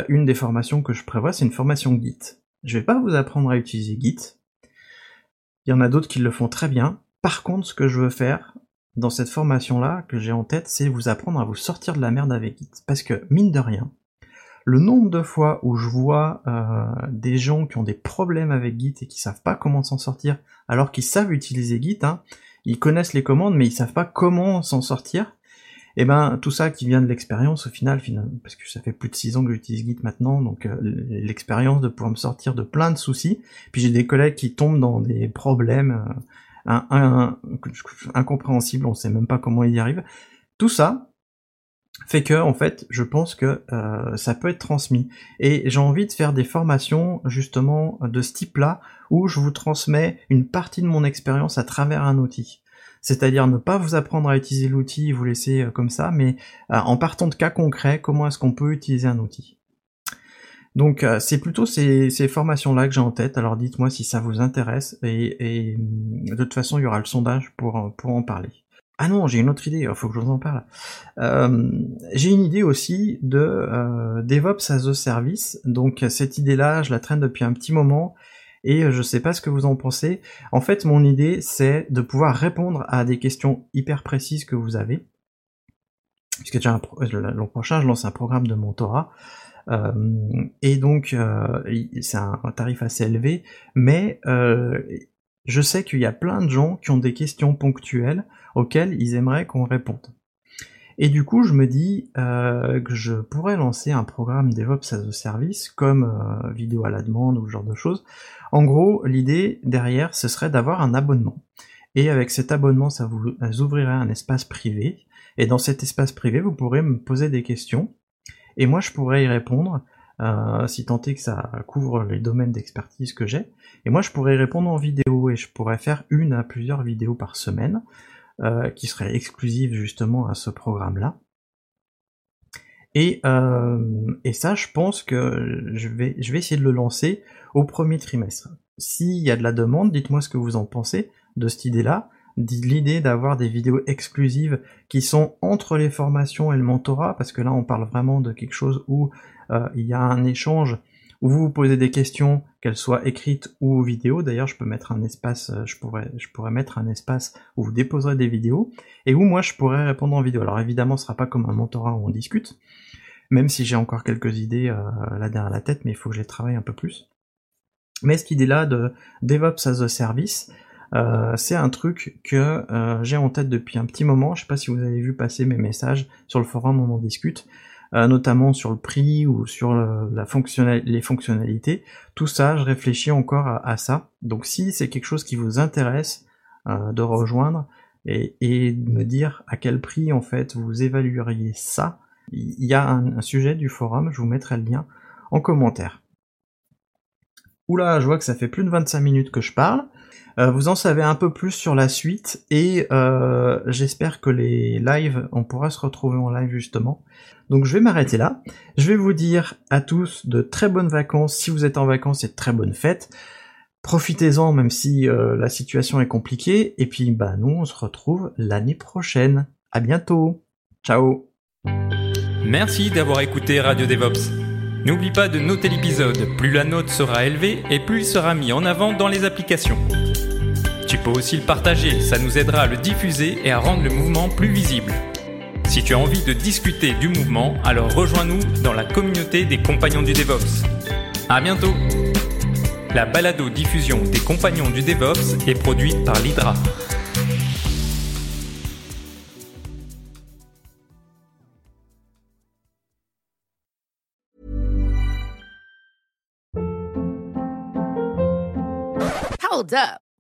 une 0.07 0.23
des 0.23 0.33
formations 0.33 0.81
que 0.81 0.93
je 0.93 1.03
prévois, 1.03 1.33
c'est 1.33 1.43
une 1.43 1.51
formation 1.51 1.99
Git. 2.01 2.37
Je 2.63 2.77
vais 2.77 2.85
pas 2.85 3.01
vous 3.01 3.15
apprendre 3.15 3.49
à 3.49 3.57
utiliser 3.57 3.97
Git. 3.99 4.37
Il 5.65 5.71
y 5.71 5.73
en 5.73 5.81
a 5.81 5.89
d'autres 5.89 6.07
qui 6.07 6.19
le 6.19 6.31
font 6.31 6.47
très 6.47 6.69
bien, 6.69 7.01
par 7.23 7.41
contre, 7.41 7.65
ce 7.65 7.73
que 7.73 7.87
je 7.87 8.01
veux 8.01 8.09
faire 8.09 8.53
dans 8.97 9.09
cette 9.09 9.29
formation-là 9.29 10.03
que 10.09 10.19
j'ai 10.19 10.33
en 10.33 10.43
tête, 10.43 10.67
c'est 10.67 10.89
vous 10.89 11.07
apprendre 11.07 11.39
à 11.39 11.45
vous 11.45 11.55
sortir 11.55 11.93
de 11.93 12.01
la 12.01 12.11
merde 12.11 12.33
avec 12.33 12.57
Git. 12.59 12.69
Parce 12.85 13.01
que, 13.01 13.25
mine 13.29 13.51
de 13.51 13.59
rien, 13.59 13.89
le 14.65 14.79
nombre 14.79 15.09
de 15.09 15.21
fois 15.21 15.59
où 15.63 15.77
je 15.77 15.87
vois 15.87 16.43
euh, 16.47 16.85
des 17.09 17.37
gens 17.37 17.65
qui 17.65 17.77
ont 17.77 17.83
des 17.83 17.93
problèmes 17.93 18.51
avec 18.51 18.77
Git 18.77 18.95
et 18.99 19.07
qui 19.07 19.21
savent 19.21 19.41
pas 19.41 19.55
comment 19.55 19.83
s'en 19.83 19.97
sortir, 19.97 20.37
alors 20.67 20.91
qu'ils 20.91 21.05
savent 21.05 21.31
utiliser 21.31 21.81
Git, 21.81 21.99
hein, 22.03 22.21
ils 22.65 22.77
connaissent 22.77 23.13
les 23.13 23.23
commandes, 23.23 23.55
mais 23.55 23.67
ils 23.67 23.71
savent 23.71 23.93
pas 23.93 24.05
comment 24.05 24.61
s'en 24.61 24.81
sortir, 24.81 25.33
et 25.95 26.01
eh 26.01 26.05
ben 26.05 26.39
tout 26.41 26.49
ça 26.49 26.71
qui 26.71 26.87
vient 26.87 27.03
de 27.03 27.07
l'expérience 27.07 27.67
au 27.67 27.69
final, 27.69 28.01
parce 28.41 28.55
que 28.55 28.67
ça 28.67 28.81
fait 28.81 28.93
plus 28.93 29.09
de 29.09 29.15
6 29.15 29.37
ans 29.37 29.45
que 29.45 29.53
j'utilise 29.53 29.85
Git 29.85 29.99
maintenant, 30.03 30.41
donc 30.41 30.65
euh, 30.65 30.75
l'expérience 30.81 31.79
de 31.79 31.87
pouvoir 31.87 32.11
me 32.11 32.15
sortir 32.17 32.53
de 32.53 32.63
plein 32.63 32.91
de 32.91 32.97
soucis. 32.97 33.39
Puis 33.71 33.81
j'ai 33.81 33.91
des 33.91 34.05
collègues 34.05 34.35
qui 34.35 34.55
tombent 34.55 34.79
dans 34.79 34.99
des 34.99 35.29
problèmes 35.29 35.91
euh, 35.91 36.13
incompréhensible, 36.65 38.85
on 38.85 38.93
sait 38.93 39.09
même 39.09 39.27
pas 39.27 39.37
comment 39.37 39.63
il 39.63 39.73
y 39.73 39.79
arrive. 39.79 40.03
Tout 40.57 40.69
ça 40.69 41.09
fait 42.07 42.23
que, 42.23 42.33
en 42.33 42.53
fait, 42.53 42.85
je 42.89 43.03
pense 43.03 43.35
que 43.35 43.63
euh, 43.71 44.17
ça 44.17 44.33
peut 44.33 44.49
être 44.49 44.59
transmis. 44.59 45.09
Et 45.39 45.69
j'ai 45.69 45.79
envie 45.79 46.07
de 46.07 46.11
faire 46.11 46.33
des 46.33 46.43
formations 46.43 47.21
justement 47.25 47.99
de 48.01 48.21
ce 48.21 48.33
type-là, 48.33 48.81
où 49.09 49.27
je 49.27 49.39
vous 49.39 49.51
transmets 49.51 50.19
une 50.29 50.47
partie 50.47 50.81
de 50.81 50.87
mon 50.87 51.03
expérience 51.03 51.57
à 51.57 51.63
travers 51.63 52.03
un 52.03 52.17
outil. 52.17 52.61
C'est-à-dire 53.01 53.47
ne 53.47 53.57
pas 53.57 53.77
vous 53.77 53.95
apprendre 53.95 54.29
à 54.29 54.37
utiliser 54.37 54.69
l'outil 54.69 55.11
vous 55.11 55.25
laisser 55.25 55.61
euh, 55.61 55.71
comme 55.71 55.89
ça, 55.89 56.11
mais 56.11 56.37
euh, 56.71 56.77
en 56.77 56.97
partant 56.97 57.27
de 57.27 57.35
cas 57.35 57.49
concrets, 57.49 58.01
comment 58.01 58.27
est-ce 58.27 58.39
qu'on 58.39 58.53
peut 58.53 58.71
utiliser 58.71 59.07
un 59.07 59.19
outil. 59.19 59.59
Donc 60.75 61.03
euh, 61.03 61.19
c'est 61.19 61.39
plutôt 61.39 61.65
ces, 61.65 62.09
formations-là 62.27 62.87
que 62.87 62.93
j'ai 62.93 62.99
en 62.99 63.11
tête, 63.11 63.37
alors 63.37 63.57
dites-moi 63.57 63.89
si 63.89 64.03
ça 64.03 64.19
vous 64.19 64.41
intéresse, 64.41 64.97
et, 65.03 65.77
de 65.77 66.35
toute 66.35 66.53
façon 66.53 66.79
il 66.79 66.83
y 66.83 66.85
aura 66.85 66.99
le 66.99 67.05
sondage 67.05 67.53
pour, 67.57 67.93
pour 67.97 68.11
en 68.11 68.23
parler. 68.23 68.49
Ah 68.97 69.07
non, 69.07 69.27
j'ai 69.27 69.39
une 69.39 69.49
autre 69.49 69.67
idée, 69.67 69.79
il 69.79 69.95
faut 69.95 70.07
que 70.07 70.15
je 70.15 70.19
vous 70.19 70.31
en 70.31 70.39
parle. 70.39 70.63
Euh, 71.17 71.71
j'ai 72.13 72.29
une 72.29 72.43
idée 72.43 72.63
aussi 72.63 73.19
de 73.21 73.39
euh, 73.39 74.21
DevOps 74.21 74.69
as 74.71 74.87
a 74.87 74.93
Service, 74.93 75.59
donc 75.65 76.05
cette 76.09 76.37
idée-là, 76.37 76.83
je 76.83 76.91
la 76.91 76.99
traîne 76.99 77.19
depuis 77.19 77.43
un 77.43 77.53
petit 77.53 77.73
moment, 77.73 78.15
et 78.63 78.91
je 78.91 79.01
sais 79.01 79.19
pas 79.19 79.33
ce 79.33 79.41
que 79.41 79.49
vous 79.49 79.65
en 79.65 79.75
pensez. 79.75 80.21
En 80.51 80.61
fait, 80.61 80.85
mon 80.85 81.03
idée, 81.03 81.41
c'est 81.41 81.87
de 81.89 82.01
pouvoir 82.01 82.35
répondre 82.35 82.85
à 82.87 83.03
des 83.03 83.19
questions 83.19 83.65
hyper 83.73 84.03
précises 84.03 84.45
que 84.45 84.55
vous 84.55 84.75
avez, 84.75 85.05
puisque 86.39 86.63
l'an 86.63 86.79
prochain, 87.47 87.81
je 87.81 87.87
lance 87.87 88.05
un 88.05 88.11
programme 88.11 88.47
de 88.47 88.55
mentorat, 88.55 89.11
euh, 89.11 89.42
et 90.61 90.77
donc, 90.77 91.13
euh, 91.13 91.63
c'est 92.01 92.17
un, 92.17 92.39
tarif 92.55 92.81
assez 92.81 93.05
élevé, 93.05 93.43
mais 93.75 94.19
euh, 94.25 94.81
je 95.45 95.61
sais 95.61 95.83
qu'il 95.83 95.99
y 95.99 96.05
a 96.05 96.11
plein 96.11 96.41
de 96.41 96.49
gens 96.49 96.77
qui 96.77 96.91
ont 96.91 96.97
des 96.97 97.13
questions 97.13 97.55
ponctuelles 97.55 98.25
auxquelles 98.55 99.01
ils 99.01 99.15
aimeraient 99.15 99.45
qu'on 99.45 99.63
réponde. 99.63 100.07
Et 100.99 101.09
du 101.09 101.23
coup, 101.23 101.43
je 101.43 101.53
me 101.53 101.65
dis 101.65 102.11
que 102.13 102.93
je 102.93 103.15
pourrais 103.15 103.57
lancer 103.57 103.91
un 103.91 104.03
programme 104.03 104.53
DevOps 104.53 104.93
as 104.93 105.07
a 105.07 105.11
Service 105.11 105.69
comme 105.69 106.53
vidéo 106.53 106.85
à 106.85 106.91
la 106.91 107.01
demande 107.01 107.39
ou 107.39 107.47
ce 107.47 107.51
genre 107.51 107.63
de 107.63 107.73
choses. 107.73 108.05
En 108.51 108.63
gros, 108.63 109.03
l'idée 109.03 109.59
derrière, 109.63 110.13
ce 110.13 110.27
serait 110.27 110.51
d'avoir 110.51 110.83
un 110.83 110.93
abonnement. 110.93 111.43
Et 111.95 112.11
avec 112.11 112.29
cet 112.29 112.51
abonnement, 112.51 112.91
ça 112.91 113.07
vous 113.07 113.35
ouvrirait 113.61 113.91
un 113.91 114.09
espace 114.09 114.43
privé. 114.43 115.07
Et 115.37 115.47
dans 115.47 115.57
cet 115.57 115.81
espace 115.81 116.11
privé, 116.11 116.41
vous 116.41 116.51
pourrez 116.51 116.83
me 116.83 116.99
poser 116.99 117.29
des 117.29 117.41
questions 117.41 117.91
et 118.57 118.65
moi 118.65 118.79
je 118.79 118.91
pourrais 118.91 119.23
y 119.23 119.27
répondre, 119.27 119.81
euh, 120.21 120.67
si 120.67 120.85
tant 120.85 121.01
est 121.01 121.15
que 121.15 121.21
ça 121.21 121.51
couvre 121.67 122.03
les 122.03 122.19
domaines 122.19 122.51
d'expertise 122.51 123.13
que 123.13 123.25
j'ai, 123.25 123.51
et 123.85 123.89
moi 123.89 124.01
je 124.01 124.11
pourrais 124.11 124.35
y 124.35 124.37
répondre 124.37 124.69
en 124.69 124.77
vidéo, 124.77 125.29
et 125.29 125.35
je 125.35 125.51
pourrais 125.51 125.77
faire 125.77 126.03
une 126.09 126.33
à 126.33 126.43
plusieurs 126.43 126.83
vidéos 126.83 127.15
par 127.15 127.35
semaine, 127.35 127.81
euh, 128.41 128.69
qui 128.71 128.87
seraient 128.87 129.15
exclusives 129.15 129.73
justement 129.73 130.27
à 130.27 130.33
ce 130.33 130.49
programme-là. 130.49 131.19
Et, 132.95 133.21
euh, 133.25 134.17
et 134.23 134.33
ça, 134.33 134.55
je 134.55 134.67
pense 134.73 135.03
que 135.03 135.69
je 135.73 135.87
vais, 135.87 136.15
je 136.19 136.31
vais 136.31 136.39
essayer 136.39 136.57
de 136.57 136.63
le 136.63 136.71
lancer 136.71 137.23
au 137.53 137.63
premier 137.63 137.97
trimestre. 137.97 138.49
S'il 138.77 139.17
y 139.17 139.31
a 139.31 139.35
de 139.35 139.43
la 139.43 139.51
demande, 139.51 139.91
dites-moi 139.91 140.21
ce 140.21 140.29
que 140.29 140.37
vous 140.37 140.55
en 140.55 140.65
pensez 140.65 141.11
de 141.35 141.47
cette 141.47 141.65
idée-là 141.65 142.09
l'idée 142.37 143.01
d'avoir 143.01 143.37
des 143.37 143.47
vidéos 143.47 143.81
exclusives 143.87 144.59
qui 144.89 145.01
sont 145.01 145.35
entre 145.41 145.77
les 145.77 145.89
formations 145.89 146.51
et 146.51 146.57
le 146.57 146.63
mentorat, 146.63 147.15
parce 147.17 147.31
que 147.31 147.41
là 147.41 147.51
on 147.53 147.63
parle 147.63 147.85
vraiment 147.85 148.21
de 148.21 148.31
quelque 148.31 148.53
chose 148.53 148.83
où 148.87 149.11
euh, 149.51 149.69
il 149.75 149.85
y 149.85 149.93
a 149.93 150.01
un 150.01 150.23
échange, 150.23 150.77
où 151.21 151.29
vous 151.29 151.39
vous 151.39 151.49
posez 151.49 151.77
des 151.77 151.91
questions, 151.91 152.43
qu'elles 152.61 152.75
soient 152.75 153.07
écrites 153.07 153.55
ou 153.61 153.81
vidéo. 153.81 154.23
D'ailleurs, 154.23 154.47
je 154.47 154.57
peux 154.57 154.65
mettre 154.65 154.91
un 154.91 155.01
espace, 155.03 155.51
euh, 155.51 155.65
je 155.65 155.77
pourrais, 155.77 156.11
je 156.17 156.27
pourrais 156.33 156.51
mettre 156.51 156.77
un 156.77 156.87
espace 156.87 157.33
où 157.55 157.63
vous 157.63 157.71
déposerez 157.71 158.15
des 158.15 158.27
vidéos, 158.27 158.71
et 159.05 159.13
où 159.13 159.21
moi 159.21 159.41
je 159.41 159.53
pourrais 159.53 159.85
répondre 159.85 160.15
en 160.15 160.21
vidéo. 160.21 160.41
Alors 160.41 160.59
évidemment, 160.59 160.97
ce 160.97 161.03
sera 161.03 161.15
pas 161.15 161.27
comme 161.27 161.49
un 161.49 161.53
mentorat 161.53 161.93
où 161.93 162.07
on 162.07 162.09
discute, 162.09 162.57
même 163.29 163.49
si 163.49 163.65
j'ai 163.65 163.75
encore 163.75 164.03
quelques 164.03 164.37
idées 164.37 164.69
euh, 164.69 165.17
là 165.17 165.29
derrière 165.29 165.49
la 165.49 165.61
tête, 165.61 165.85
mais 165.85 165.91
il 165.91 165.97
faut 165.97 166.09
que 166.09 166.15
je 166.15 166.21
les 166.21 166.27
travaille 166.27 166.55
un 166.55 166.61
peu 166.61 166.73
plus. 166.73 167.09
Mais 168.01 168.17
cette 168.17 168.31
idée-là 168.31 168.65
de 168.65 168.93
DevOps 169.21 169.65
as 169.65 169.81
a 169.81 169.87
Service, 169.87 170.51
euh, 170.93 171.35
c'est 171.37 171.55
un 171.55 171.69
truc 171.69 172.19
que 172.23 172.65
euh, 172.71 173.03
j'ai 173.03 173.17
en 173.17 173.29
tête 173.29 173.49
depuis 173.49 173.79
un 173.79 173.85
petit 173.85 174.03
moment. 174.03 174.35
Je 174.35 174.41
sais 174.41 174.47
pas 174.47 174.57
si 174.57 174.69
vous 174.69 174.79
avez 174.79 175.01
vu 175.01 175.15
passer 175.15 175.45
mes 175.45 175.57
messages 175.57 176.07
sur 176.27 176.39
le 176.39 176.45
forum, 176.45 176.79
on 176.79 176.93
en 176.93 176.97
discute, 176.99 177.47
euh, 177.93 178.07
notamment 178.07 178.53
sur 178.53 178.69
le 178.69 178.77
prix 178.77 179.25
ou 179.25 179.47
sur 179.47 179.73
les 179.73 181.01
fonctionnalités. 181.01 181.83
Tout 182.15 182.27
ça, 182.27 182.57
je 182.57 182.63
réfléchis 182.63 183.11
encore 183.11 183.47
à, 183.63 183.77
ça. 183.77 184.11
Donc 184.21 184.45
si 184.45 184.71
c'est 184.71 184.89
quelque 184.89 185.05
chose 185.05 185.23
qui 185.23 185.35
vous 185.35 185.59
intéresse 185.59 186.25
de 186.65 187.01
rejoindre 187.01 187.67
et, 188.05 188.71
de 188.71 188.89
me 188.89 189.03
dire 189.03 189.43
à 189.47 189.57
quel 189.57 189.81
prix 189.81 190.13
en 190.13 190.21
fait 190.21 190.55
vous 190.55 190.81
évalueriez 190.81 191.51
ça, 191.55 191.99
il 192.31 192.65
y 192.65 192.73
a 192.73 192.87
un, 192.87 193.17
un 193.17 193.21
sujet 193.21 193.53
du 193.53 193.67
forum, 193.67 194.11
je 194.13 194.21
vous 194.21 194.27
mettrai 194.27 194.55
le 194.55 194.63
lien 194.63 194.85
en 195.31 195.41
commentaire. 195.41 196.01
Oula, 197.67 197.99
je 197.99 198.05
vois 198.05 198.17
que 198.17 198.23
ça 198.23 198.35
fait 198.35 198.47
plus 198.47 198.63
de 198.63 198.69
25 198.69 198.99
minutes 199.01 199.31
que 199.31 199.41
je 199.41 199.53
parle. 199.53 199.85
Euh, 200.39 200.51
vous 200.51 200.67
en 200.67 200.75
savez 200.75 201.03
un 201.03 201.15
peu 201.15 201.31
plus 201.31 201.51
sur 201.51 201.75
la 201.75 201.87
suite 201.87 202.43
et 202.49 202.87
euh, 202.91 203.59
j'espère 203.67 204.19
que 204.19 204.29
les 204.29 204.79
lives, 204.79 205.27
on 205.31 205.43
pourra 205.43 205.69
se 205.69 205.79
retrouver 205.79 206.17
en 206.17 206.29
live 206.29 206.49
justement. 206.49 207.03
Donc 207.49 207.65
je 207.65 207.73
vais 207.73 207.81
m'arrêter 207.81 208.17
là. 208.17 208.41
Je 208.77 208.87
vais 208.87 208.95
vous 208.95 209.13
dire 209.13 209.55
à 209.69 209.81
tous 209.81 210.25
de 210.25 210.41
très 210.41 210.69
bonnes 210.69 210.87
vacances. 210.87 211.35
Si 211.35 211.51
vous 211.51 211.65
êtes 211.65 211.77
en 211.77 211.85
vacances, 211.85 212.23
et 212.23 212.27
de 212.27 212.33
très 212.33 212.53
bonnes 212.53 212.73
fêtes. 212.73 213.09
Profitez-en 213.81 214.53
même 214.53 214.69
si 214.69 215.09
euh, 215.09 215.35
la 215.35 215.49
situation 215.49 215.99
est 216.01 216.07
compliquée. 216.07 216.73
Et 216.81 216.87
puis 216.87 217.11
bah 217.11 217.35
nous 217.37 217.49
on 217.49 217.65
se 217.65 217.75
retrouve 217.75 218.31
l'année 218.37 218.75
prochaine. 218.75 219.47
À 219.71 219.79
bientôt. 219.79 220.43
Ciao. 220.83 221.29
Merci 222.45 222.89
d'avoir 222.89 223.21
écouté 223.21 223.61
Radio 223.61 223.85
DevOps. 223.85 224.31
N'oublie 224.85 225.11
pas 225.11 225.29
de 225.29 225.39
noter 225.39 225.69
l'épisode, 225.69 226.35
plus 226.37 226.51
la 226.51 226.65
note 226.65 226.89
sera 226.89 227.25
élevée 227.25 227.63
et 227.69 227.79
plus 227.79 227.99
il 227.99 228.05
sera 228.05 228.35
mis 228.35 228.51
en 228.51 228.65
avant 228.65 228.91
dans 228.91 229.07
les 229.07 229.23
applications. 229.23 229.77
Tu 230.93 230.99
peux 230.99 231.09
aussi 231.09 231.37
le 231.37 231.41
partager, 231.41 231.99
ça 232.01 232.19
nous 232.19 232.37
aidera 232.37 232.61
à 232.61 232.67
le 232.67 232.77
diffuser 232.77 233.39
et 233.43 233.49
à 233.49 233.57
rendre 233.57 233.81
le 233.81 233.89
mouvement 233.89 234.29
plus 234.29 234.49
visible. 234.49 234.93
Si 235.67 235.83
tu 235.83 235.95
as 235.95 235.97
envie 235.97 236.23
de 236.23 236.33
discuter 236.33 236.93
du 236.93 237.07
mouvement, 237.07 237.55
alors 237.63 237.91
rejoins-nous 237.95 238.37
dans 238.61 238.73
la 238.73 238.85
communauté 238.85 239.43
des 239.43 239.59
compagnons 239.59 240.03
du 240.03 240.13
DevOps. 240.13 240.67
À 241.29 241.41
bientôt 241.41 241.73
La 242.93 243.07
balado-diffusion 243.07 244.03
des 244.03 244.19
compagnons 244.19 244.69
du 244.69 244.83
DevOps 244.83 245.47
est 245.47 245.59
produite 245.59 246.05
par 246.05 246.19
l'Hydra. 246.19 246.53
Hold 259.49 259.73
up 259.73 260.03